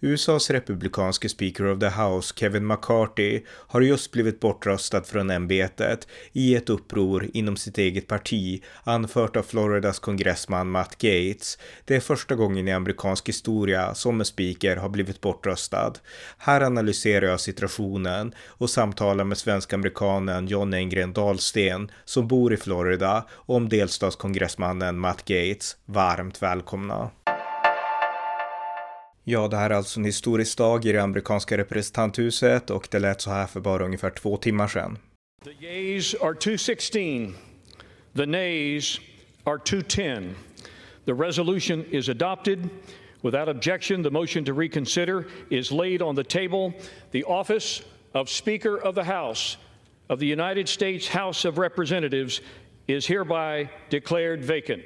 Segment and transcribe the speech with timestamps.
[0.00, 6.54] USAs republikanske Speaker of the House, Kevin McCarthy, har just blivit bortröstad från ämbetet i
[6.54, 11.58] ett uppror inom sitt eget parti, anfört av Floridas kongressman Matt Gates.
[11.84, 15.92] Det är första gången i amerikansk historia som en speaker har blivit bortröstad.
[16.38, 23.26] Här analyserar jag situationen och samtalar med svensk-amerikanen John Engren Dahlsten som bor i Florida
[23.32, 25.76] om delstatskongressmannen Matt Gates.
[25.84, 27.10] Varmt välkomna!
[29.28, 33.20] Ja, det här är alltså en historisk dag i det amerikanska representanthuset och det lät
[33.20, 34.98] så här för bara ungefär två timmar sedan.
[35.44, 37.34] The yeas are 216.
[38.16, 39.00] The nays
[39.44, 40.34] are 210.
[41.04, 42.68] The resolution is adopted.
[43.22, 46.72] Without objection, the motion to reconsider is laid on the table.
[47.10, 49.56] The office of Speaker of the House
[50.08, 52.40] of the United States House of Representatives
[52.86, 54.82] is hereby declared vacant.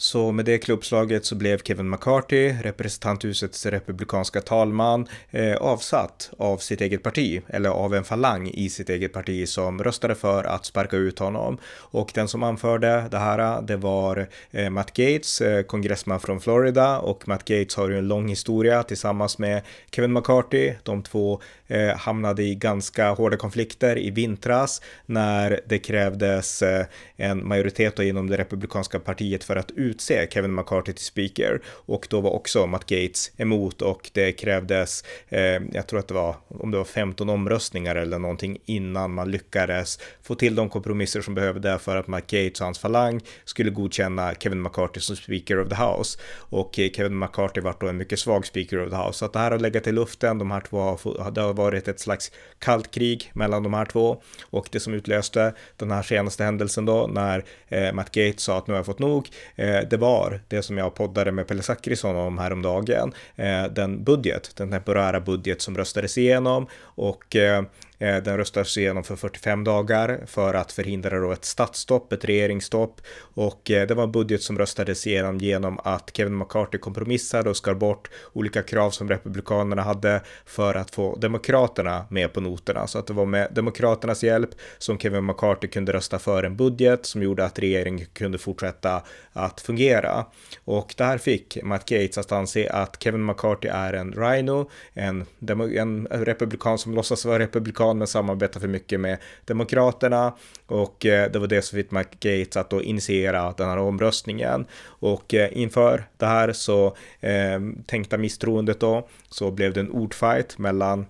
[0.00, 6.80] Så med det klubbslaget så blev Kevin McCarthy, representanthusets republikanska talman, eh, avsatt av sitt
[6.80, 10.96] eget parti, eller av en falang i sitt eget parti som röstade för att sparka
[10.96, 11.58] ut honom.
[11.76, 16.98] Och den som anförde det här, det var eh, Matt Gates, eh, kongressman från Florida,
[16.98, 20.74] och Matt Gates har ju en lång historia tillsammans med Kevin McCarthy.
[20.82, 27.48] De två eh, hamnade i ganska hårda konflikter i vintras när det krävdes eh, en
[27.48, 31.60] majoritet inom det republikanska partiet för att utse Kevin McCarthy till speaker.
[31.66, 35.40] Och då var också Matt Gates emot och det krävdes, eh,
[35.72, 39.98] jag tror att det var om det var 15 omröstningar eller någonting innan man lyckades
[40.22, 44.34] få till de kompromisser som behövde för att Matt Gates och hans falang skulle godkänna
[44.34, 46.18] Kevin McCarthy som speaker of the house.
[46.34, 49.18] Och eh, Kevin McCarthy var då en mycket svag speaker of the house.
[49.18, 51.88] Så att det här har legat i luften, de här två har, det har varit
[51.88, 54.22] ett slags kallt krig mellan de här två.
[54.50, 58.66] Och det som utlöste den här senaste händelsen då när eh, Matt Gates sa att
[58.66, 61.62] nu har jag fått nog eh, Eh, det var det som jag poddade med Pelle
[61.62, 63.12] Zackrisson om häromdagen.
[63.36, 67.62] Eh, den budget, den temporära budget som röstades igenom och eh,
[68.00, 73.00] Eh, den röstades igenom för 45 dagar för att förhindra då ett statsstopp, ett regeringsstopp
[73.34, 77.56] och eh, det var en budget som röstades igenom genom att Kevin McCarthy kompromissade och
[77.56, 82.86] skar bort olika krav som republikanerna hade för att få demokraterna med på noterna.
[82.86, 87.06] Så att det var med demokraternas hjälp som Kevin McCarthy kunde rösta för en budget
[87.06, 89.02] som gjorde att regeringen kunde fortsätta
[89.32, 90.24] att fungera.
[90.64, 95.26] Och det här fick Matt Gates att anse att Kevin McCarthy är en rhino, en,
[95.76, 100.34] en republikan som låtsas vara republikan men samarbetar för mycket med Demokraterna.
[100.66, 104.66] Och eh, det var det som fick McGates att då initiera den här omröstningen.
[104.84, 106.86] Och eh, inför det här så
[107.20, 111.06] eh, tänkta misstroendet då så blev det en ordfight mellan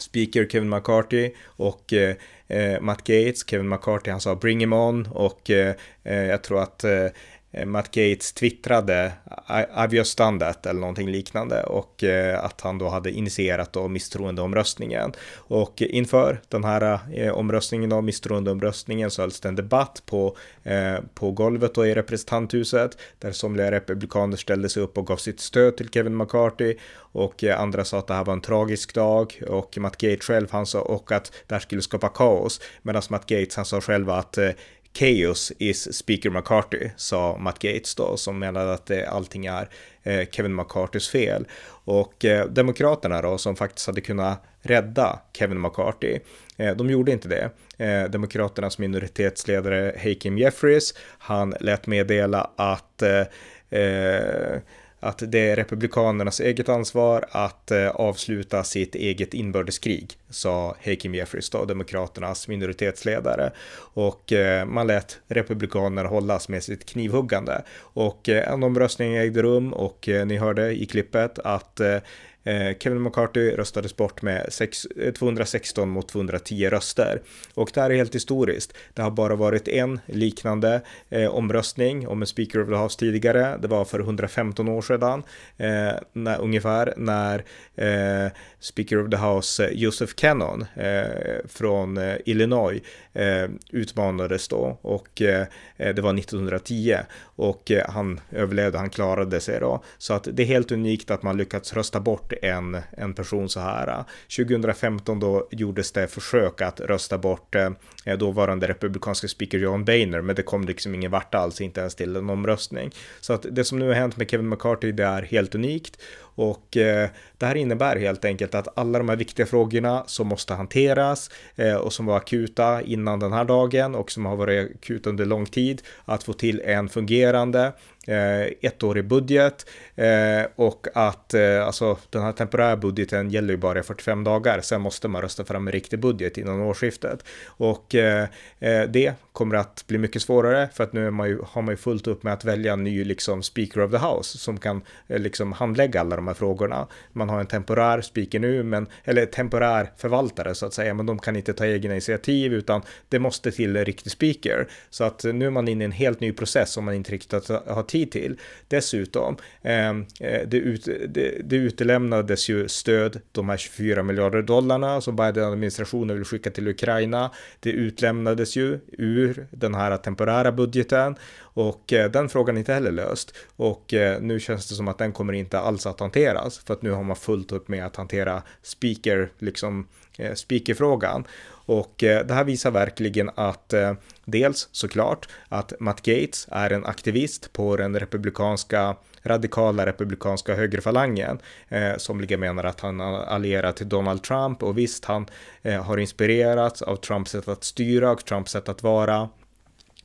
[0.00, 2.14] speaker Kevin McCarthy och eh,
[2.48, 3.46] eh Matt Gates.
[3.46, 5.06] Kevin McCarthy han sa bring him on.
[5.06, 7.10] Och eh, jag tror att Eh,
[7.52, 9.12] Eh, Matt Gates twittrade
[9.48, 13.88] I've just done that eller någonting liknande och eh, att han då hade initierat då
[13.88, 15.12] misstroendeomröstningen.
[15.36, 20.36] Och inför den här eh, omröstningen då, misstroendeomröstningen, så hölls det en debatt på,
[21.14, 25.76] på golvet då i representanthuset där somliga republikaner ställde sig upp och gav sitt stöd
[25.76, 29.96] till Kevin McCarthy och andra sa att det här var en tragisk dag och Matt
[29.96, 33.64] Gates själv han sa och att det här skulle skapa kaos medan Matt Gates han
[33.64, 34.38] sa själv att
[34.98, 39.68] Chaos is Speaker McCarthy, sa Matt Gates då, som menade att allting är
[40.02, 41.46] eh, Kevin McCarthys fel.
[41.84, 46.18] Och eh, Demokraterna då, som faktiskt hade kunnat rädda Kevin McCarthy,
[46.56, 47.50] eh, de gjorde inte det.
[47.84, 54.60] Eh, demokraternas minoritetsledare Hakeem Jeffries, han lät meddela att eh, eh
[55.00, 61.50] att det är republikanernas eget ansvar att eh, avsluta sitt eget inbördeskrig, sa Hakeem Jeffries,
[61.50, 63.52] då, demokraternas minoritetsledare.
[63.94, 67.62] Och eh, man lät republikanerna hållas med sitt knivhuggande.
[67.80, 71.80] Och eh, en omröstning ägde rum och ni hörde i klippet att
[72.44, 74.86] Eh, Kevin McCarthy röstades bort med 6,
[75.18, 77.22] 216 eh, mot 210 röster.
[77.54, 78.76] Och det här är helt historiskt.
[78.94, 83.58] Det har bara varit en liknande eh, omröstning om en Speaker of the House tidigare.
[83.62, 85.22] Det var för 115 år sedan
[85.56, 87.44] eh, när, ungefär när
[87.76, 90.66] eh, Speaker of the House eh, Joseph Cannon
[91.48, 92.82] från Illinois
[93.70, 95.08] utmanades då och
[95.76, 96.96] det var 1910
[97.40, 99.82] och eh, han överlevde, han klarade sig då.
[99.98, 103.60] Så att det är helt unikt att man lyckats rösta bort en, en person så
[103.60, 104.04] här.
[104.36, 107.70] 2015 då gjordes det försök att rösta bort eh,
[108.18, 112.16] dåvarande republikanska speaker John Boehner, men det kom liksom ingen vart alls, inte ens till
[112.16, 112.90] en omröstning.
[113.20, 116.00] Så att det som nu har hänt med Kevin McCarthy, det är helt unikt
[116.40, 117.08] och eh,
[117.38, 121.74] det här innebär helt enkelt att alla de här viktiga frågorna som måste hanteras eh,
[121.74, 125.46] och som var akuta innan den här dagen och som har varit akuta under lång
[125.46, 127.72] tid, att få till en fungerande
[128.06, 133.78] Eh, ettårig budget eh, och att eh, alltså den här temporära budgeten gäller ju bara
[133.78, 134.60] i 45 dagar.
[134.60, 138.28] Sen måste man rösta fram en riktig budget innan årsskiftet och eh,
[138.60, 141.76] eh det kommer att bli mycket svårare för att nu man ju, har man ju
[141.76, 145.18] fullt upp med att välja en ny liksom speaker of the house som kan eh,
[145.18, 146.86] liksom handlägga alla de här frågorna.
[147.12, 151.18] Man har en temporär speaker nu, men eller temporär förvaltare så att säga, men de
[151.18, 155.46] kan inte ta egna initiativ utan det måste till en riktig speaker så att nu
[155.46, 158.38] är man inne i en helt ny process som man inte riktigt har tid till.
[158.68, 165.00] Dessutom, ehm, eh, det, ut, det, det utelämnades ju stöd, de här 24 miljarder dollarna
[165.00, 167.30] som Biden-administrationen vill skicka till Ukraina.
[167.60, 171.16] Det utlämnades ju ur den här temporära budgeten
[171.60, 173.34] och eh, den frågan är inte heller löst.
[173.56, 176.82] Och eh, nu känns det som att den kommer inte alls att hanteras för att
[176.82, 179.88] nu har man fullt upp med att hantera speaker, liksom
[180.18, 181.24] eh, speakerfrågan.
[181.70, 183.92] Och eh, det här visar verkligen att eh,
[184.24, 191.38] dels såklart att Matt Gates är en aktivist på den republikanska radikala republikanska högerfalangen.
[191.68, 195.26] Eh, somliga menar att han allierar allierat till Donald Trump och visst, han
[195.62, 199.28] eh, har inspirerats av Trumps sätt att styra och Trumps sätt att vara.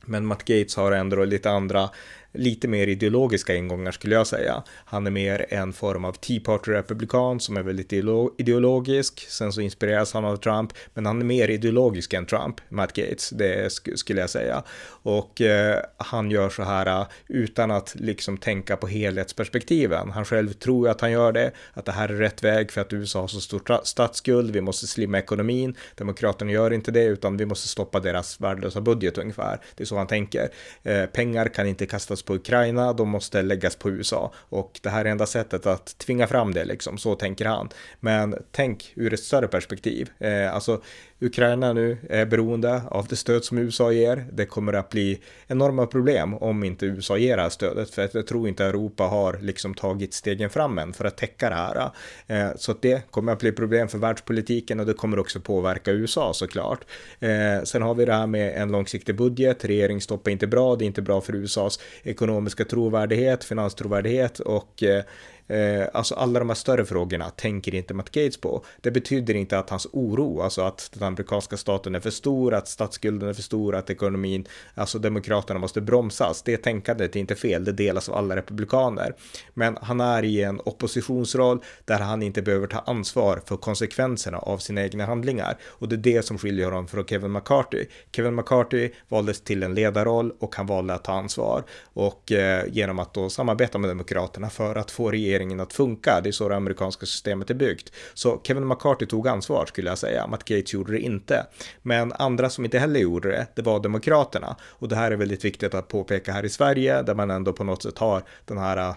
[0.04, 1.90] Men Matt Gates har ändå lite andra
[2.36, 4.62] lite mer ideologiska ingångar skulle jag säga.
[4.84, 7.92] Han är mer en form av Tea Party-republikan som är väldigt
[8.38, 9.26] ideologisk.
[9.28, 13.30] Sen så inspireras han av Trump, men han är mer ideologisk än Trump, Matt Gates,
[13.30, 14.62] det skulle jag säga.
[15.02, 20.10] Och eh, han gör så här eh, utan att liksom tänka på helhetsperspektiven.
[20.10, 22.92] Han själv tror att han gör det, att det här är rätt väg för att
[22.92, 25.74] USA har så stor statsskuld, vi måste slimma ekonomin.
[25.94, 29.60] Demokraterna gör inte det, utan vi måste stoppa deras värdelösa budget ungefär.
[29.76, 30.48] Det är så han tänker.
[30.82, 35.04] Eh, pengar kan inte kastas på Ukraina, de måste läggas på USA och det här
[35.04, 37.68] är enda sättet att tvinga fram det liksom, så tänker han.
[38.00, 40.82] Men tänk ur ett större perspektiv, eh, alltså
[41.20, 44.26] Ukraina nu är beroende av det stöd som USA ger.
[44.32, 48.14] Det kommer att bli enorma problem om inte USA ger det här stödet, för att
[48.14, 51.90] jag tror inte Europa har liksom tagit stegen fram än för att täcka det här.
[52.26, 55.90] Eh, så att det kommer att bli problem för världspolitiken och det kommer också påverka
[55.90, 56.84] USA såklart.
[57.20, 59.64] Eh, sen har vi det här med en långsiktig budget.
[59.64, 60.76] Regeringsstopp är inte bra.
[60.76, 65.02] Det är inte bra för USAs ekonomiska trovärdighet, finanstrovärdighet och eh,
[65.48, 68.64] eh, alltså alla de här större frågorna tänker inte Matt Gates på.
[68.80, 72.68] Det betyder inte att hans oro, alltså att den amerikanska staten är för stor, att
[72.68, 76.42] statsskulden är för stor, att ekonomin, alltså demokraterna måste bromsas.
[76.42, 79.14] Det tänkandet är inte fel, det delas av alla republikaner.
[79.54, 84.58] Men han är i en oppositionsroll där han inte behöver ta ansvar för konsekvenserna av
[84.58, 85.58] sina egna handlingar.
[85.64, 87.84] Och det är det som skiljer honom från Kevin McCarthy.
[88.12, 91.64] Kevin McCarthy valdes till en ledarroll och han valde att ta ansvar.
[91.82, 96.20] Och eh, genom att då samarbeta med demokraterna för att få regeringen regeringen att funka.
[96.20, 97.92] Det är så det amerikanska systemet är byggt.
[98.14, 100.26] Så Kevin McCarthy tog ansvar skulle jag säga.
[100.26, 101.46] Matt Gates gjorde det inte.
[101.82, 104.56] Men andra som inte heller gjorde det, det var demokraterna.
[104.62, 107.64] Och det här är väldigt viktigt att påpeka här i Sverige, där man ändå på
[107.64, 108.94] något sätt har den här eh,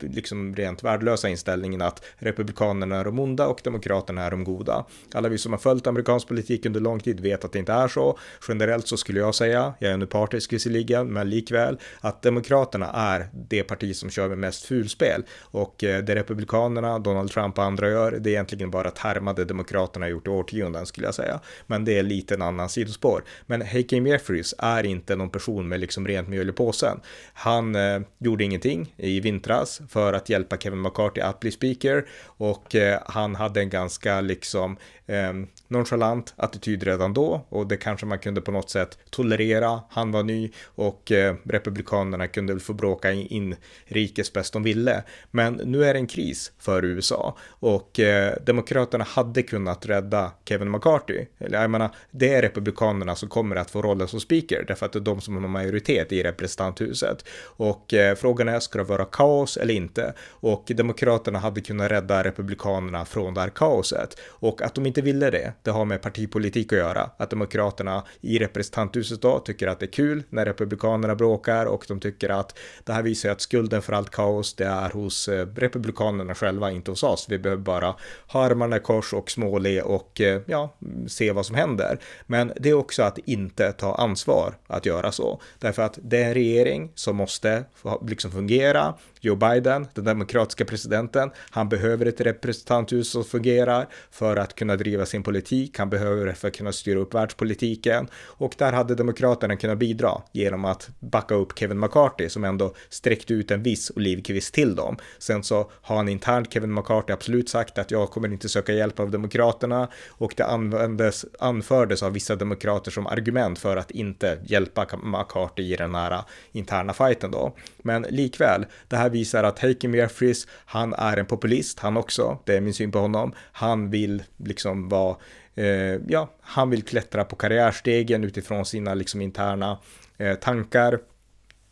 [0.00, 4.84] liksom rent värdelösa inställningen att republikanerna är de onda och demokraterna är de goda.
[5.14, 7.88] Alla vi som har följt amerikansk politik under lång tid vet att det inte är
[7.88, 8.18] så.
[8.48, 13.28] Generellt så skulle jag säga, jag är nu partisk visserligen, men likväl, att demokraterna är
[13.32, 15.24] det parti som kör med mest fulspel.
[15.40, 18.98] Och och eh, det republikanerna, Donald Trump och andra gör, det är egentligen bara att
[18.98, 21.40] härma det demokraterna gjort i årtionden skulle jag säga.
[21.66, 23.24] Men det är lite en annan sidospår.
[23.46, 27.00] Men Hakeem Jeffries är inte någon person med liksom rent mjöl i påsen.
[27.34, 32.74] Han eh, gjorde ingenting i vintras för att hjälpa Kevin McCarthy att bli speaker och
[32.74, 34.76] eh, han hade en ganska liksom
[35.06, 35.32] eh,
[35.72, 39.80] nonchalant attityd redan då och det kanske man kunde på något sätt tolerera.
[39.90, 45.02] Han var ny och eh, republikanerna kunde väl få bråka inrikes bäst de ville.
[45.30, 50.70] Men nu är det en kris för USA och eh, demokraterna hade kunnat rädda Kevin
[50.70, 51.26] McCarthy.
[51.38, 54.92] Eller jag menar, det är republikanerna som kommer att få rollen som speaker därför att
[54.92, 57.24] det är de som har majoritet i representanthuset.
[57.42, 60.14] Och eh, frågan är, ska det vara kaos eller inte?
[60.30, 65.30] Och demokraterna hade kunnat rädda republikanerna från det här kaoset och att de inte ville
[65.30, 67.10] det, det har med partipolitik att göra.
[67.16, 72.00] Att Demokraterna i representanthuset då tycker att det är kul när Republikanerna bråkar och de
[72.00, 75.46] tycker att det här visar ju att skulden för allt kaos det är hos eh,
[75.56, 77.26] Republikanerna själva, inte hos oss.
[77.28, 77.94] Vi behöver bara
[78.26, 80.74] ha armarna i kors och småle och eh, ja,
[81.06, 81.98] se vad som händer.
[82.26, 85.40] Men det är också att inte ta ansvar att göra så.
[85.58, 87.64] Därför att det är en regering som måste
[88.08, 88.94] liksom fungera.
[89.20, 95.06] Joe Biden, den demokratiska presidenten, han behöver ett representanthus som fungerar för att kunna driva
[95.06, 95.51] sin politik.
[95.78, 100.22] Han behöver det för att kunna styra upp världspolitiken och där hade demokraterna kunnat bidra
[100.32, 104.96] genom att backa upp Kevin McCarthy som ändå sträckte ut en viss olivkvist till dem.
[105.18, 109.00] Sen så har han internt, Kevin McCarthy, absolut sagt att jag kommer inte söka hjälp
[109.00, 114.86] av demokraterna och det användes, anfördes av vissa demokrater som argument för att inte hjälpa
[115.02, 117.56] McCarthy i den här interna fighten då.
[117.78, 122.56] Men likväl, det här visar att Hakeem Jeffries, han är en populist, han också, det
[122.56, 123.32] är min syn på honom.
[123.52, 125.16] Han vill liksom vara,
[125.54, 125.66] Eh,
[126.08, 129.78] ja, han vill klättra på karriärstegen utifrån sina liksom interna
[130.18, 130.98] eh, tankar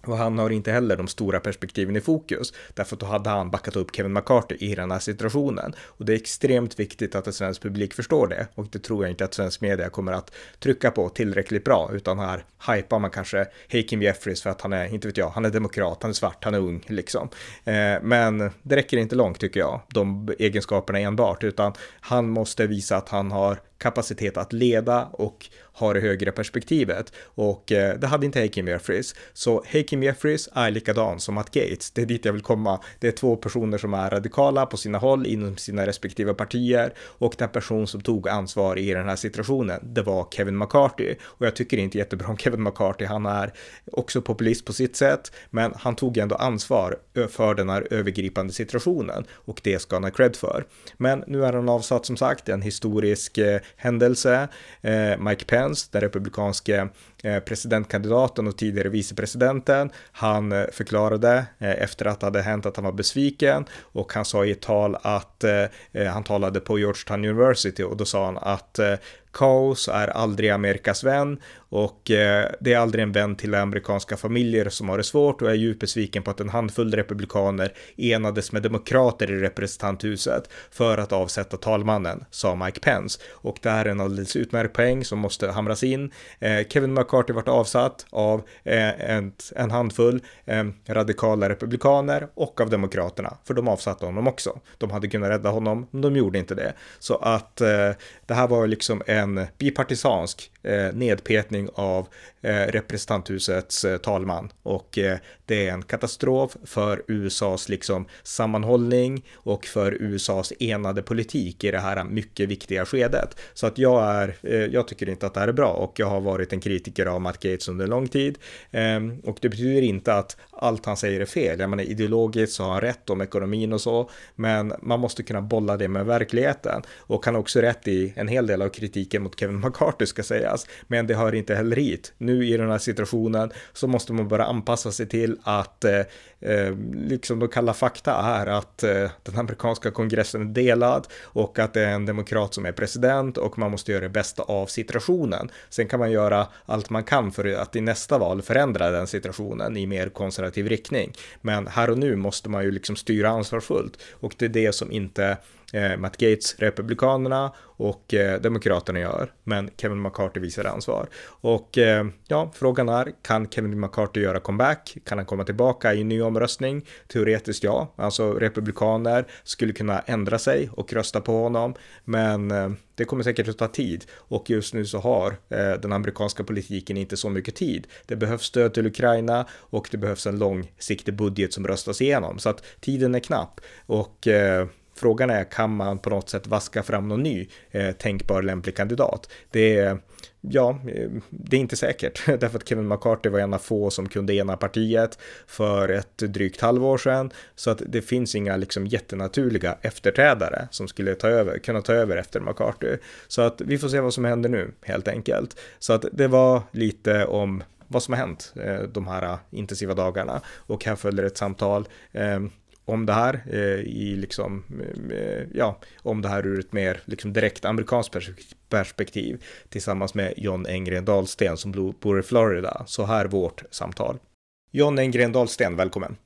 [0.07, 3.51] och han har inte heller de stora perspektiven i fokus, därför att då hade han
[3.51, 5.75] backat upp Kevin McCarthy i den här situationen.
[5.79, 9.11] Och det är extremt viktigt att en svensk publik förstår det, och det tror jag
[9.11, 13.47] inte att svensk media kommer att trycka på tillräckligt bra, utan här hypar man kanske
[13.73, 16.45] Hakeem Jeffries för att han är, inte vet jag, han är demokrat, han är svart,
[16.45, 17.29] han är ung liksom.
[17.65, 22.97] Eh, men det räcker inte långt tycker jag, de egenskaperna enbart, utan han måste visa
[22.97, 27.13] att han har kapacitet att leda och ha det högre perspektivet.
[27.25, 29.15] Och eh, det hade inte Hakeem Jeffries.
[29.33, 31.91] Så Hakeem Jeffries är likadan som Matt Gates.
[31.91, 32.81] Det är dit jag vill komma.
[32.99, 37.35] Det är två personer som är radikala på sina håll inom sina respektive partier och
[37.39, 41.15] den person som tog ansvar i den här situationen, det var Kevin McCarthy.
[41.23, 43.05] Och jag tycker inte jättebra om Kevin McCarthy.
[43.05, 43.53] Han är
[43.93, 46.97] också populist på sitt sätt, men han tog ändå ansvar
[47.29, 50.67] för den här övergripande situationen och det ska han ha cred för.
[50.97, 54.49] Men nu är han avsatt som sagt, en historisk eh, händelse.
[54.81, 56.89] Eh, Mike Pence, den republikanske
[57.23, 59.91] eh, presidentkandidaten och tidigare vicepresidenten.
[60.13, 64.25] Han eh, förklarade eh, efter att det hade hänt att han var besviken och han
[64.25, 68.25] sa i ett tal att eh, eh, han talade på Georgetown University och då sa
[68.25, 68.79] han att
[69.33, 71.39] kaos är aldrig Amerikas vän
[71.71, 75.51] och eh, det är aldrig en vän till amerikanska familjer som har det svårt och
[75.51, 81.13] är djupt besviken på att en handfull republikaner enades med demokrater i representanthuset för att
[81.13, 83.21] avsätta talmannen, sa Mike Pence.
[83.31, 86.13] Och det här är en alldeles utmärkt poäng som måste hamras in.
[86.39, 92.71] Eh, Kevin McCarthy vart avsatt av eh, en, en handfull eh, radikala republikaner och av
[92.71, 94.61] demokraterna, för de avsatte honom också.
[94.79, 96.73] De hade kunnat rädda honom, men de gjorde inte det.
[96.99, 97.91] Så att eh,
[98.27, 102.09] det här var liksom en en bipartisansk eh, nedpetning av
[102.43, 105.19] eh, representanthusets eh, talman och eh,
[105.51, 111.79] det är en katastrof för USAs liksom sammanhållning och för USAs enade politik i det
[111.79, 113.37] här mycket viktiga skedet.
[113.55, 116.07] Så att jag är, eh, jag tycker inte att det här är bra och jag
[116.07, 118.39] har varit en kritiker av Matt Gates under lång tid
[118.71, 121.61] ehm, och det betyder inte att allt han säger är fel.
[121.61, 125.43] Jag menar ideologiskt så har han rätt om ekonomin och så, men man måste kunna
[125.43, 129.23] bolla det med verkligheten och han har också rätt i en hel del av kritiken
[129.23, 132.13] mot Kevin McCarthy ska säga sägas, men det hör inte heller hit.
[132.19, 136.01] Nu i den här situationen så måste man bara anpassa sig till att eh,
[136.41, 141.75] eh, liksom de kalla fakta är att eh, den amerikanska kongressen är delad och att
[141.75, 145.51] det är en demokrat som är president och man måste göra det bästa av situationen.
[145.69, 149.77] Sen kan man göra allt man kan för att i nästa val förändra den situationen
[149.77, 151.13] i mer konservativ riktning.
[151.41, 154.93] Men här och nu måste man ju liksom styra ansvarsfullt och det är det som
[154.93, 155.37] inte
[155.73, 159.33] eh, Matt Gates, Republikanerna och eh, Demokraterna gör.
[159.45, 161.09] Men Kevin McCarthy visar ansvar.
[161.27, 164.97] Och eh, ja, frågan är, kan Kevin McCarthy göra comeback?
[165.05, 166.87] Kan han komma tillbaka i nya ny omröstning?
[167.09, 171.75] Teoretiskt ja, alltså republikaner skulle kunna ändra sig och rösta på honom.
[172.05, 175.93] Men eh, det kommer säkert att ta tid och just nu så har eh, den
[175.93, 177.87] amerikanska politiken inte så mycket tid.
[178.07, 182.49] Det behövs stöd till Ukraina och det behövs en långsiktig budget som röstas igenom så
[182.49, 184.67] att tiden är knapp och eh,
[185.01, 189.31] Frågan är, kan man på något sätt vaska fram någon ny eh, tänkbar lämplig kandidat?
[189.51, 189.99] Det är,
[190.41, 194.09] ja, eh, det är inte säkert, därför att Kevin McCarthy var en av få som
[194.09, 199.79] kunde ena partiet för ett drygt halvår sedan, så att det finns inga liksom jättenaturliga
[199.83, 202.97] efterträdare som skulle ta över, kunna ta över efter McCarthy.
[203.29, 205.61] Så att vi får se vad som händer nu, helt enkelt.
[205.79, 210.41] Så att det var lite om vad som har hänt eh, de här intensiva dagarna
[210.47, 212.41] och här följer ett samtal eh,
[212.85, 217.01] om det här eh, i liksom, eh, eh, ja, om det här ur ett mer
[217.05, 218.17] liksom direkt amerikanskt
[218.69, 222.85] perspektiv tillsammans med John Engren Dahlsten som bor i Florida.
[222.87, 224.19] Så här vårt samtal.
[224.71, 226.17] John Engren Dahlsten, välkommen.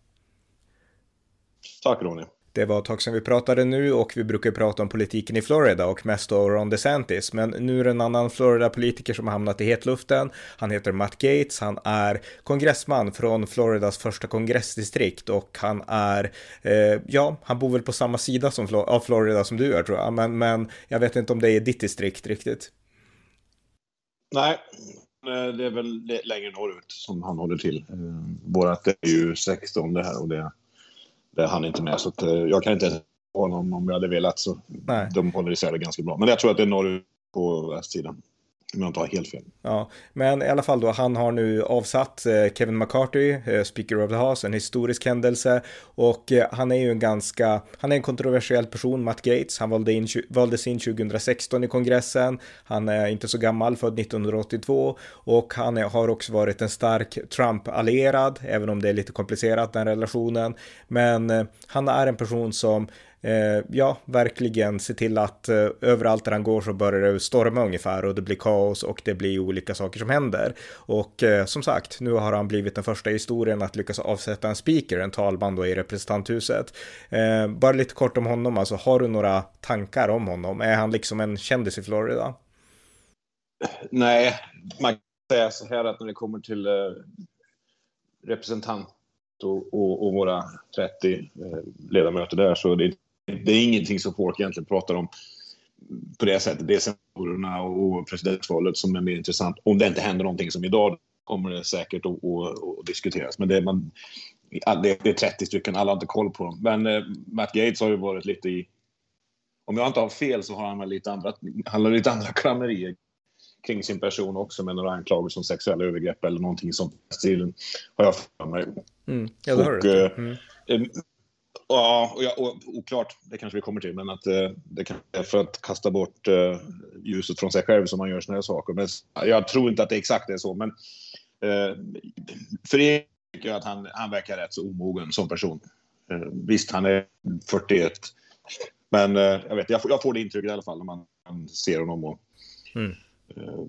[1.82, 2.25] Tack Ronny.
[2.54, 5.42] Det var ett tag sedan vi pratade nu och vi brukar prata om politiken i
[5.42, 7.32] Florida och mest då Ron DeSantis.
[7.32, 10.30] Men nu är det en annan Florida-politiker som har hamnat i hetluften.
[10.56, 16.32] Han heter Matt Gates, han är kongressman från Floridas första kongressdistrikt och han är,
[16.62, 19.99] eh, ja, han bor väl på samma sida som, av Florida som du är tror
[19.99, 22.73] jag, men, men jag vet inte om det är ditt distrikt riktigt.
[24.34, 24.52] Nej,
[25.26, 27.84] eh, det är väl längre norrut som han håller till.
[27.88, 30.52] Eh, vårat är ju 16 det här och det,
[31.37, 32.00] det är han inte med.
[32.00, 33.00] Så att, eh, jag kan inte
[33.35, 34.38] honom om jag hade velat.
[34.38, 35.09] Så Nej.
[35.14, 36.17] De håller isär det ganska bra.
[36.17, 38.23] Men jag tror att det är norrut på västsidan.
[38.75, 39.43] Om jag inte har helt fel.
[39.62, 44.02] Ja, men i alla fall då, han har nu avsatt eh, Kevin McCarthy, eh, Speaker
[44.02, 45.62] of the House, en historisk händelse.
[45.81, 49.59] Och eh, han är ju en ganska, han är en kontroversiell person, Matt Gates.
[49.59, 52.38] Han valde in, valdes in 2016 i kongressen.
[52.64, 54.99] Han är inte så gammal, född 1982.
[55.11, 59.73] Och han är, har också varit en stark Trump-allierad, även om det är lite komplicerat
[59.73, 60.54] den relationen.
[60.88, 62.88] Men han är en person som
[63.25, 67.64] Eh, ja, verkligen se till att eh, överallt där han går så börjar det storma
[67.64, 70.54] ungefär och det blir kaos och det blir olika saker som händer.
[70.73, 74.49] Och eh, som sagt, nu har han blivit den första i historien att lyckas avsätta
[74.49, 76.76] en speaker, en talman då i representanthuset.
[77.09, 80.61] Eh, bara lite kort om honom, alltså har du några tankar om honom?
[80.61, 82.35] Är han liksom en kändis i Florida?
[83.90, 84.35] Nej,
[84.81, 85.00] man kan
[85.33, 86.73] säga så här att när det kommer till eh,
[88.26, 88.88] representant
[89.43, 90.45] och, och, och, våra
[90.76, 91.59] 30 eh,
[91.90, 95.09] ledamöter där så det inte det är ingenting som folk egentligen pratar om
[96.19, 96.69] på det sättet.
[96.69, 99.57] Det är senatorerna och presidentvalet som är mer intressant.
[99.62, 103.38] Om det inte händer någonting som idag kommer det säkert att, att, att diskuteras.
[103.38, 103.90] Men det är, man,
[104.83, 106.59] det är 30 stycken, alla har inte koll på dem.
[106.62, 108.69] Men eh, Matt Gates har ju varit lite i...
[109.66, 111.33] Om jag inte har fel så har han lite andra,
[111.66, 112.97] han har lite andra klammerier
[113.66, 116.95] kring sin person också med några anklagelser om sexuella övergrepp eller någonting sånt.
[117.11, 117.54] Stilen
[117.97, 118.64] har jag för mig.
[119.07, 119.28] Mm.
[119.45, 120.04] Ja, det har du.
[120.04, 120.90] Eh, mm.
[121.68, 124.97] Ja, och, jag, och oklart, det kanske vi kommer till, men att eh, det kan
[125.12, 126.61] är för att kasta bort eh,
[127.02, 128.75] ljuset från sig själv som man gör såna här saker.
[128.75, 128.88] Men
[129.28, 130.68] jag tror inte att det exakt är så, men
[131.40, 131.76] eh,
[132.68, 133.02] för er
[133.33, 135.61] tycker jag att han, han verkar rätt så omogen som person.
[136.11, 137.06] Eh, visst, han är
[137.50, 137.92] 41,
[138.90, 141.49] men eh, jag, vet, jag, jag får det intrycket i alla fall när man, man
[141.49, 142.04] ser honom.
[142.04, 142.21] Och,
[142.75, 142.92] mm.
[143.37, 143.64] Eh,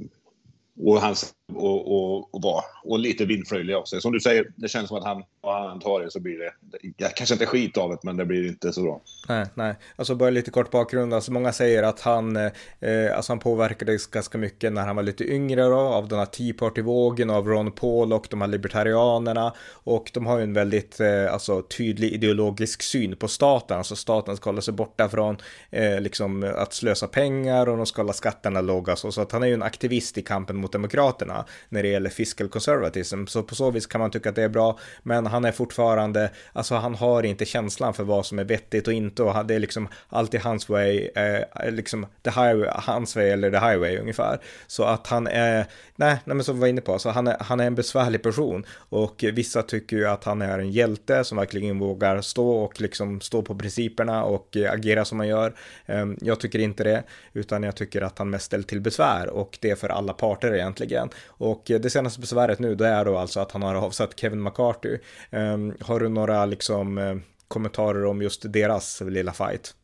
[0.86, 2.64] och, hans, och, och, och, vara.
[2.84, 4.02] och lite vindflöjlig också.
[4.02, 6.52] Som du säger, det känns som att han, han tar det så blir det,
[6.98, 9.02] det, kanske inte skit av det, men det blir inte så bra.
[9.28, 9.76] Nej, nej.
[9.96, 14.38] Alltså bara lite kort bakgrund, alltså många säger att han, eh, alltså han påverkades ganska
[14.38, 18.14] mycket när han var lite yngre då, av den här Tea Party-vågen, av Ron Paul
[18.14, 19.54] och de här libertarianerna.
[19.72, 24.38] Och de har ju en väldigt, eh, alltså tydlig ideologisk syn på staten, alltså staten
[24.38, 25.38] ska hålla sig borta från
[25.70, 29.44] eh, liksom att slösa pengar och de ska hålla skatterna låga, så, så att han
[29.44, 31.35] är ju en aktivist i kampen mot Demokraterna
[31.70, 33.26] när det gäller fiscal conservatism.
[33.26, 36.30] Så på så vis kan man tycka att det är bra, men han är fortfarande,
[36.54, 39.60] alltså han har inte känslan för vad som är vettigt och inte och det är
[39.60, 44.40] liksom alltid hans way, eh, liksom the highway, hans way eller the highway ungefär.
[44.68, 47.38] Så att han är, nej, nej men som vi var inne på, så han är,
[47.40, 51.38] han är en besvärlig person och vissa tycker ju att han är en hjälte som
[51.38, 55.56] verkligen vågar stå och liksom stå på principerna och agera som man gör.
[55.86, 59.58] Ehm, jag tycker inte det, utan jag tycker att han mest ställer till besvär och
[59.62, 61.10] det är för alla parter egentligen.
[61.28, 64.44] Och eh, det senaste besväret nu, det är då alltså att han har avsatt Kevin
[64.44, 64.98] McCarthy.
[65.32, 67.16] Um, har du några liksom eh,
[67.48, 69.76] kommentarer om just deras lilla fight?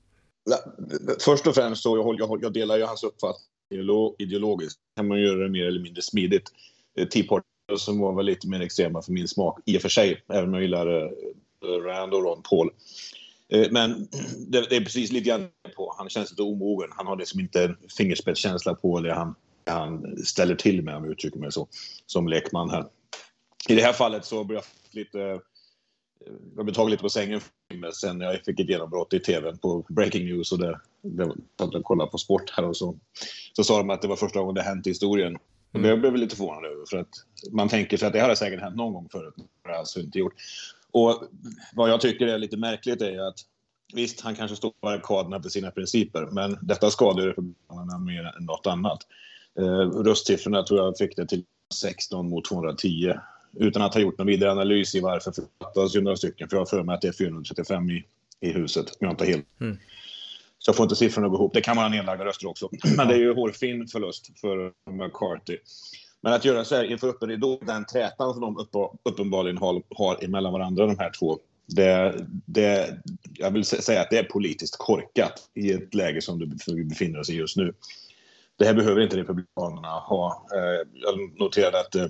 [1.25, 3.47] Först och främst så jag, jag, jag delar jag hans uppfattning
[4.17, 4.79] ideologiskt.
[4.95, 6.49] kan man göra det mer eller mindre smidigt.
[6.97, 7.45] Eh, Tea Party
[7.77, 10.53] som var väl lite mer extrema för min smak i och för sig, även om
[10.53, 11.11] jag gillar
[11.85, 12.69] Rand och Ron Paul.
[13.71, 14.07] Men
[14.47, 15.95] det, det, är precis lite grann på.
[15.97, 16.89] Han känns lite omogen.
[16.97, 21.39] Han har liksom inte fingerspetskänsla på det han han ställer till med, om jag uttrycker
[21.39, 21.67] mig så,
[22.05, 22.85] som lekman här.
[23.69, 25.41] I det här fallet så blev jag lite
[26.55, 27.41] jag blev tagen lite på sängen
[27.93, 31.83] sen när jag fick ett genombrott i tv på Breaking News och det, det jag
[31.83, 32.97] kollade på sport här och så,
[33.53, 35.37] så sa de att det var första gången det hänt i historien.
[35.73, 35.89] Mm.
[35.89, 37.09] Det blev jag lite förvånad över för att
[37.51, 39.33] man tänker sig att det har säkert hänt någon gång förut.
[39.37, 40.33] Det har alltså inte gjort.
[40.91, 41.23] Och
[41.73, 43.39] vad jag tycker är lite märkligt är att
[43.93, 48.45] visst, han kanske står på barrikaderna för sina principer, men detta skadar Republikanerna mer än
[48.45, 49.07] något annat.
[49.59, 53.13] Eh, röstsiffrorna tror jag fick det till 16 mot 210
[53.59, 56.49] utan att ha gjort någon vidare analys i varför författades ju några stycken.
[56.49, 58.05] För jag har för mig att det är 435 i,
[58.39, 59.45] i huset, om jag inte helt...
[59.61, 59.77] Mm.
[60.59, 61.53] Så jag får inte siffrorna att gå ihop.
[61.53, 62.69] Det kan vara nedlagda röster också.
[62.97, 65.57] Men det är ju hårfin förlust för McCarthy.
[66.21, 70.23] Men att göra så här inför öppen ridå, den trätan som de uppenbarligen har, har
[70.23, 73.01] emellan varandra, de här två, det, det,
[73.33, 77.29] jag vill säga att det är politiskt korkat i ett läge som vi befinner oss
[77.29, 77.73] i just nu
[78.61, 80.47] det här behöver inte Republikanerna ha.
[80.55, 82.07] Eh, jag noterade att eh,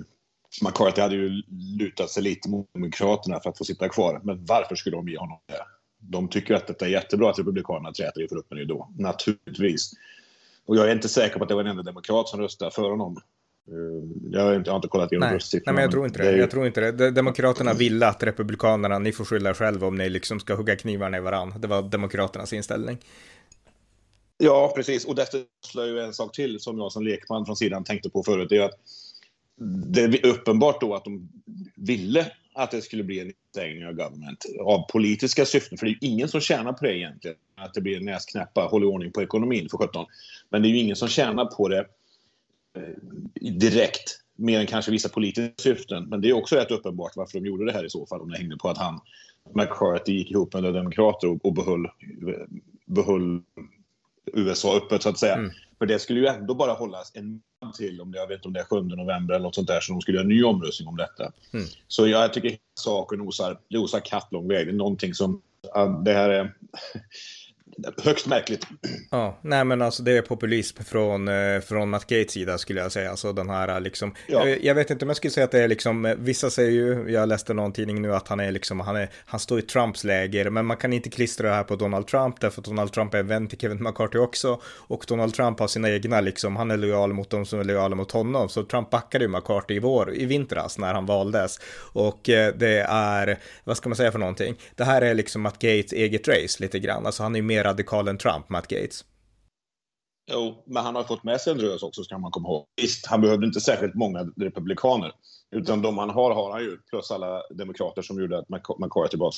[0.64, 1.42] McCarthy hade ju
[1.78, 4.20] lutat sig lite mot Demokraterna för att få sitta kvar.
[4.24, 5.64] Men varför skulle de ge honom det?
[6.10, 8.88] de tycker att det är jättebra att Republikanerna träter inför öppen ridå.
[8.98, 9.92] Naturligtvis.
[10.66, 12.90] Och jag är inte säker på att det var en enda demokrat som röstade för
[12.90, 13.16] honom.
[13.68, 15.72] Eh, jag har inte, jag har inte kollat igenom röstsiffrorna.
[15.72, 16.30] Nej, men jag tror inte det.
[16.30, 16.38] det.
[16.38, 17.10] Jag tror inte det.
[17.10, 21.16] Demokraterna ville att Republikanerna, ni får skylla er själva om ni liksom ska hugga knivarna
[21.16, 21.58] i varandra.
[21.58, 22.98] Det var Demokraternas inställning.
[24.44, 25.04] Ja, precis.
[25.04, 28.22] Och detta slår ju en sak till som jag som lekman från sidan tänkte på
[28.22, 28.48] förut.
[28.48, 28.78] Det är att
[29.86, 31.28] det är uppenbart då att de
[31.74, 35.78] ville att det skulle bli en stängning av government av politiska syften.
[35.78, 37.36] För det är ju ingen som tjänar på det egentligen.
[37.54, 40.06] Att det blir en näsknäppa, håll i ordning på ekonomin för 17.
[40.50, 41.86] Men det är ju ingen som tjänar på det
[42.76, 44.18] eh, direkt.
[44.36, 46.08] Mer än kanske vissa politiska syften.
[46.08, 48.20] Men det är också rätt uppenbart varför de gjorde det här i så fall.
[48.20, 49.00] Om det hängde på att han,
[49.54, 52.46] McCarthy, gick ihop med demokrater och, och behöll, eh,
[52.86, 53.40] behöll
[54.32, 55.34] USA öppet så att säga.
[55.34, 55.50] Mm.
[55.78, 58.52] För det skulle ju ändå bara hållas en månad till, om det, jag vet om
[58.52, 60.88] det är 7 november eller något sånt där, så de skulle göra en ny omröstning
[60.88, 61.32] om detta.
[61.52, 61.66] Mm.
[61.88, 64.66] Så jag tycker saken osar, det osar katt lång väg.
[64.66, 65.42] Det är någonting som,
[66.04, 66.54] det här är
[68.04, 68.66] högst märkligt.
[69.10, 72.92] Ja, nej men alltså det är populism från, eh, från Matt Gates sida skulle jag
[72.92, 73.10] säga.
[73.10, 74.48] Alltså den här liksom, ja.
[74.48, 76.70] jag, jag, vet inte om jag skulle säga att det är liksom, eh, vissa säger
[76.70, 79.62] ju, jag läste någon tidning nu att han är liksom, han, är, han står i
[79.62, 82.92] Trumps läger, men man kan inte klistra det här på Donald Trump, därför att Donald
[82.92, 86.70] Trump är vän till Kevin McCarthy också, och Donald Trump har sina egna liksom, han
[86.70, 89.78] är lojal mot dem som är lojala mot honom, så Trump backade ju McCarthy i
[89.78, 91.60] vår, i vintras när han valdes,
[91.92, 95.58] och eh, det är, vad ska man säga för någonting, det här är liksom Matt
[95.58, 99.04] Gates eget race lite grann, alltså han är mer radikal än Trump, Matt Gates.
[100.30, 102.66] Jo, men han har fått med sig en drös också, ska man komma ihåg.
[102.82, 105.12] Visst, han behövde inte särskilt många republikaner.
[105.50, 106.76] Utan de han har, har han ju.
[106.90, 108.48] Plus alla demokrater som gjorde att
[108.78, 109.32] McCarthy var...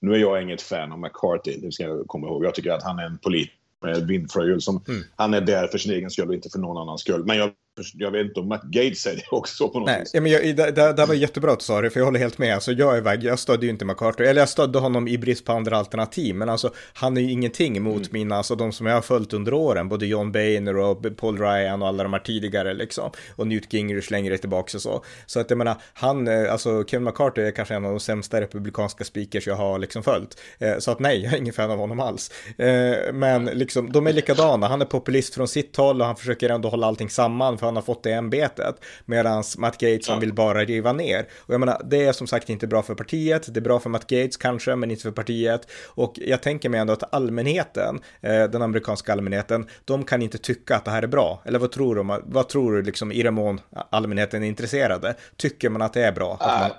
[0.00, 2.44] Nu är jag inget fan av McCarthy, det ska jag komma ihåg.
[2.44, 4.60] Jag tycker att han är en politiker med vindflöjel.
[4.60, 5.02] Som, mm.
[5.16, 7.24] Han är där för sin egen skull och inte för någon annans skull.
[7.24, 7.52] Men jag
[7.94, 10.14] jag vet inte om Matt Gates är det också på något Nej, vis.
[10.14, 12.38] men jag, det, det, det var jättebra att du sa det, för jag håller helt
[12.38, 12.54] med.
[12.54, 15.44] Alltså, jag är väg, jag stödde ju inte McCarthy, eller jag stödde honom i brist
[15.44, 18.08] på andra alternativ, men alltså han är ju ingenting mot mm.
[18.12, 21.82] mina, alltså de som jag har följt under åren, både John Boehner och Paul Ryan
[21.82, 25.04] och alla de här tidigare liksom, och Newt Gingrich längre tillbaka och så.
[25.26, 28.40] Så att jag menar, han, eh, alltså Kevin McCarthy är kanske en av de sämsta
[28.40, 30.40] republikanska speakers jag har liksom följt.
[30.58, 32.30] Eh, så att nej, jag är ingen fan av honom alls.
[32.58, 36.50] Eh, men liksom, de är likadana, han är populist från sitt håll och han försöker
[36.50, 38.84] ändå hålla allting samman han har fått det ämbetet.
[39.04, 41.26] Medan Matt Gates, han vill bara riva ner.
[41.38, 43.90] Och jag menar, det är som sagt inte bra för partiet, det är bra för
[43.90, 45.70] Matt Gates kanske, men inte för partiet.
[45.86, 50.76] Och jag tänker mig ändå att allmänheten, eh, den amerikanska allmänheten, de kan inte tycka
[50.76, 51.42] att det här är bra.
[51.44, 55.14] Eller vad tror du, vad tror du liksom i den mån allmänheten är intresserade?
[55.36, 56.38] Tycker man att det är bra?
[56.40, 56.70] Man...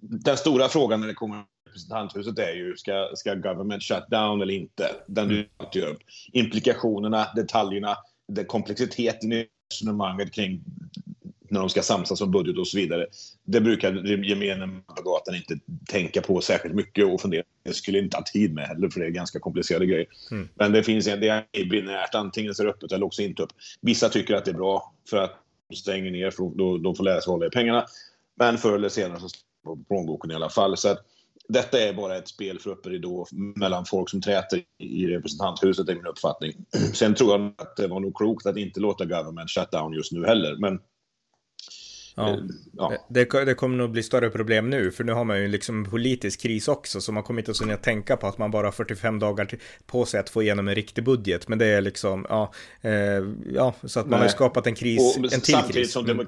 [0.00, 1.44] Den stora frågan när det kommer
[1.76, 4.90] representanthuset är ju, ska, ska government shut down eller inte?
[5.06, 5.98] Den du alltid upp.
[6.32, 7.96] Implikationerna, detaljerna,
[8.28, 10.64] det komplexiteten i resonemanget kring
[11.50, 13.06] när de ska samsas om budget och så vidare.
[13.44, 15.58] Det brukar gemene man på gatan inte
[15.88, 17.42] tänka på särskilt mycket och fundera.
[17.62, 20.06] Det skulle inte ha tid med heller för det är ganska komplicerade grejer.
[20.30, 20.48] Mm.
[20.54, 23.42] Men det finns en, det är binärt, antingen så är det öppet eller också inte
[23.42, 23.50] upp.
[23.80, 25.32] Vissa tycker att det är bra för att
[25.68, 27.86] de stänger ner, för då, de får lära sig hålla i pengarna.
[28.34, 30.76] Men förr eller senare så står plånboken i alla fall.
[30.76, 30.98] Så att,
[31.48, 35.94] detta är bara ett spel för öppen ridå mellan folk som träter i representanthuset, är
[35.94, 36.52] min uppfattning.
[36.94, 40.12] Sen tror jag att det var nog klokt att inte låta government shut down just
[40.12, 40.56] nu heller.
[40.56, 40.80] Men
[42.16, 42.30] Ja.
[42.30, 42.38] Eh,
[42.72, 42.92] ja.
[43.08, 46.40] Det, det, kommer nog bli större problem nu, för nu har man ju liksom politisk
[46.40, 49.48] kris också, så man kommer inte att tänka på att man bara har 45 dagar
[49.86, 52.92] på sig att få igenom en riktig budget, men det är liksom, ja, eh,
[53.52, 54.28] ja så att man Nej.
[54.28, 55.92] har skapat en kris, och, en till kris.
[55.92, 56.26] Som mm.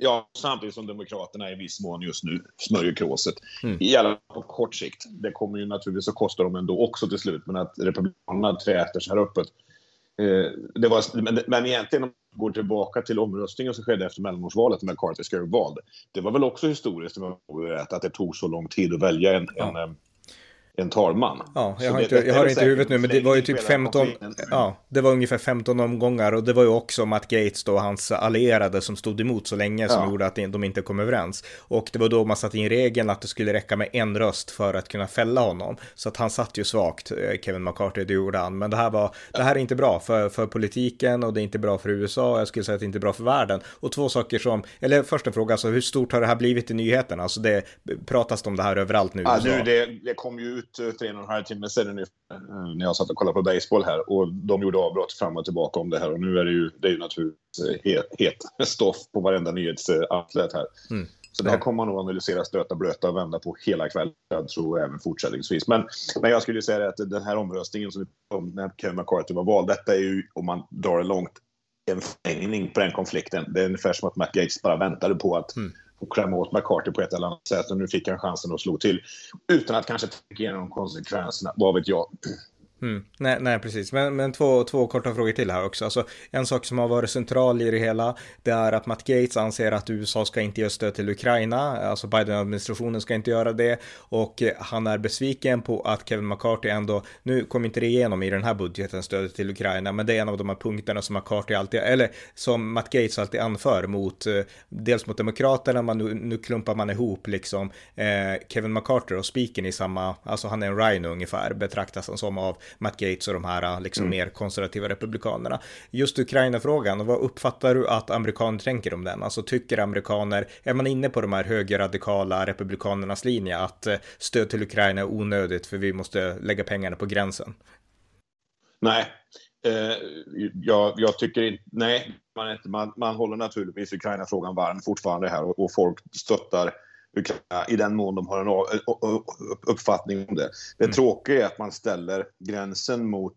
[0.00, 3.34] Ja, samtidigt som Demokraterna i viss mån just nu smörjer kråset.
[3.62, 3.76] Mm.
[3.80, 5.04] I alla fall på kort sikt.
[5.08, 9.00] Det kommer ju naturligtvis att kosta dem ändå också till slut, men att Republikanerna träter
[9.00, 9.46] så här öppet.
[10.22, 14.22] Eh, det var, men, men egentligen om man går tillbaka till omröstningen som skedde efter
[14.22, 15.78] mellanårsvalet när McCarthy ska vald.
[16.12, 17.18] Det var väl också historiskt
[17.90, 19.68] att det tog så lång tid att välja en, ja.
[19.68, 19.96] en eh,
[20.78, 21.42] en talman.
[21.54, 23.60] Ja, jag har, det, inte, jag har inte huvudet nu, men det var ju typ
[23.60, 24.08] 15,
[24.50, 28.12] ja, det var ungefär 15 omgångar och det var ju också Matt Gates då, hans
[28.12, 30.10] allierade som stod emot så länge som ja.
[30.10, 31.44] gjorde att de inte kom överens.
[31.58, 34.50] Och det var då man satte in regeln att det skulle räcka med en röst
[34.50, 35.76] för att kunna fälla honom.
[35.94, 38.58] Så att han satt ju svagt, eh, Kevin McCarthy, det gjorde han.
[38.58, 41.42] Men det här var, det här är inte bra för, för politiken och det är
[41.42, 43.60] inte bra för USA, jag skulle säga att det är inte bra för världen.
[43.66, 46.70] Och två saker som, eller först en fråga, alltså hur stort har det här blivit
[46.70, 47.22] i nyheterna?
[47.22, 47.64] Alltså det
[48.06, 49.22] pratas om det här överallt nu.
[49.22, 51.98] Ja, nu det, det kom ju ut ut för en och en halv timme sedan
[51.98, 52.06] eh,
[52.76, 55.80] när jag satt och kollade på baseball här och de gjorde avbrott fram och tillbaka
[55.80, 58.36] om det här och nu är det ju, det är ju naturligtvis eh, het, het
[58.68, 60.66] stoff på varenda nyhetsoutlet här.
[60.90, 61.06] Mm.
[61.32, 64.48] Så det här kommer man nog analysera, stöta, blöta och vända på hela kvällen, jag
[64.48, 65.68] tror även fortsättningsvis.
[65.68, 65.86] Men,
[66.22, 69.68] men jag skulle säga att den här omröstningen som kom när Kevin McCarthy var vald,
[69.68, 71.32] detta är ju, om man drar det långt,
[71.90, 73.52] en förlängning på den konflikten.
[73.52, 76.52] Det är ungefär som att Matt Gates bara väntade på att mm och klämma åt
[76.52, 77.70] McCarthy på ett eller annat sätt.
[77.70, 79.02] Och nu fick han chansen att slå till
[79.52, 81.52] utan att kanske tänka igenom konsekvenserna.
[81.56, 82.06] Vad vet jag?
[82.82, 83.04] Mm.
[83.18, 83.92] Nej, nej, precis.
[83.92, 85.84] Men, men två, två korta frågor till här också.
[85.84, 89.36] Alltså, en sak som har varit central i det hela, det är att Matt Gates
[89.36, 93.80] anser att USA ska inte ge stöd till Ukraina, alltså Biden-administrationen ska inte göra det,
[93.96, 98.22] och eh, han är besviken på att Kevin McCarthy ändå, nu kom inte det igenom
[98.22, 101.02] i den här budgeten, stödet till Ukraina, men det är en av de här punkterna
[101.02, 105.98] som McCarthy alltid, eller som Matt Gates alltid anför mot, eh, dels mot Demokraterna, man,
[105.98, 108.06] nu, nu klumpar man ihop liksom eh,
[108.48, 112.38] Kevin McCarthy och spiken i samma, alltså han är en rhino ungefär, betraktas han som
[112.38, 114.18] av Matt Gates och de här liksom mm.
[114.18, 115.60] mer konservativa republikanerna.
[115.90, 119.22] Just Ukraina-frågan, vad uppfattar du att amerikaner tänker om den?
[119.22, 124.50] Alltså tycker amerikaner, är man inne på de här högerradikala republikanernas linje att eh, stöd
[124.50, 127.54] till Ukraina är onödigt för vi måste lägga pengarna på gränsen?
[128.80, 129.06] Nej,
[129.66, 129.96] eh,
[130.54, 135.58] jag, jag, tycker inte, nej, man, man, man håller naturligtvis Ukraina-frågan varm fortfarande här och,
[135.58, 136.72] och folk stöttar
[137.68, 138.72] i den mån de har en
[139.66, 140.50] uppfattning om det.
[140.78, 140.94] Det mm.
[140.94, 143.36] tråkiga är att man ställer gränsen mot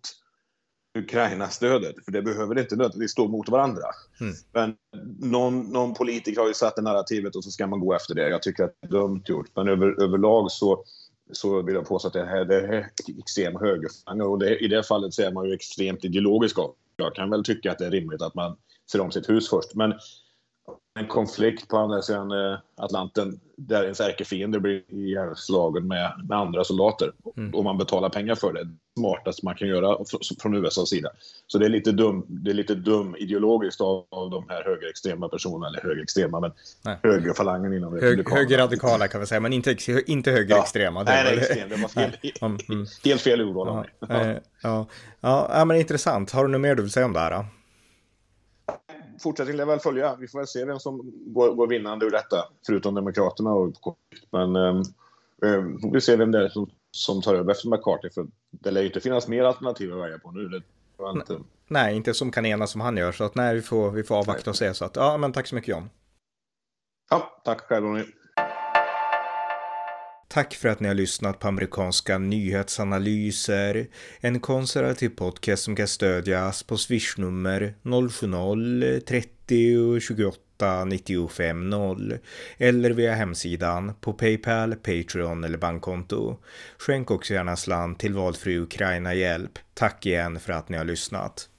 [0.98, 3.84] Ukraina-stödet, för det behöver inte nödvändigtvis stå mot varandra.
[4.22, 4.34] Mm.
[4.52, 4.76] Men
[5.20, 8.30] någon, någon politiker har ju satt det narrativet och så ska man gå efter det.
[8.30, 9.52] Jag tycker att det är dumt gjort.
[9.56, 10.84] Men över, överlag så,
[11.32, 14.84] så vill jag påstå att det här det är extrem högerfalang och det, i det
[14.84, 16.76] fallet så är man ju extremt ideologisk av.
[16.96, 18.58] Jag kan väl tycka att det är rimligt att man
[18.92, 19.76] ser om sitt hus först.
[19.76, 19.94] Men
[21.00, 26.64] en konflikt på andra sidan eh, Atlanten där ens ärkefiende blir ihjälslagen med, med andra
[26.64, 27.12] soldater.
[27.38, 27.56] Mm.
[27.56, 28.68] Och man betalar pengar för det.
[29.00, 29.98] Smartaste man kan göra
[30.42, 31.10] från USAs sida.
[31.48, 35.30] Så det är lite dum, det är lite dum ideologiskt av, av de här högerextrema
[35.30, 36.52] personerna, eller högerextrema, men
[36.82, 36.98] Nej.
[37.04, 39.76] högerfalangen inom Hög, Högerradikala kan vi säga, men inte,
[40.06, 41.00] inte högerextrema.
[41.00, 41.04] Ja.
[41.04, 42.12] Nej, nej, extrem, det var fel,
[42.70, 42.86] mm.
[43.04, 43.90] helt fel ordval av mig.
[44.00, 44.26] Ja.
[44.62, 44.86] Ja.
[45.22, 45.50] Ja.
[45.54, 46.32] ja, men intressant.
[46.32, 47.32] Har du något mer du vill säga om det här?
[47.32, 47.46] Då?
[49.22, 50.16] Fortsättning lär väl följa.
[50.20, 53.54] Vi får väl se vem som går, går vinnande ur detta, förutom Demokraterna.
[53.54, 53.98] Och,
[54.32, 58.10] men eh, vi ser vem det är som, som tar över efter McCarthy.
[58.10, 60.48] För det lär ju inte finnas mer alternativ att välja på nu.
[60.48, 60.62] Det,
[61.16, 61.40] inte...
[61.68, 63.12] Nej, inte som kan enas som han gör.
[63.12, 64.74] Så att nej, vi får, vi får avvakta och se.
[64.74, 65.90] Så att, ja, men tack så mycket John.
[67.10, 68.04] Ja, tack själv Ronny.
[70.34, 73.88] Tack för att ni har lyssnat på amerikanska nyhetsanalyser.
[74.20, 82.18] En konservativ podcast som kan stödjas på swishnummer 070-30 28 95 0
[82.58, 86.38] eller via hemsidan på Paypal, Patreon eller bankkonto.
[86.78, 89.60] Skänk också gärna slant till valfri Ukraina-hjälp.
[89.74, 91.50] Tack igen för att ni har lyssnat.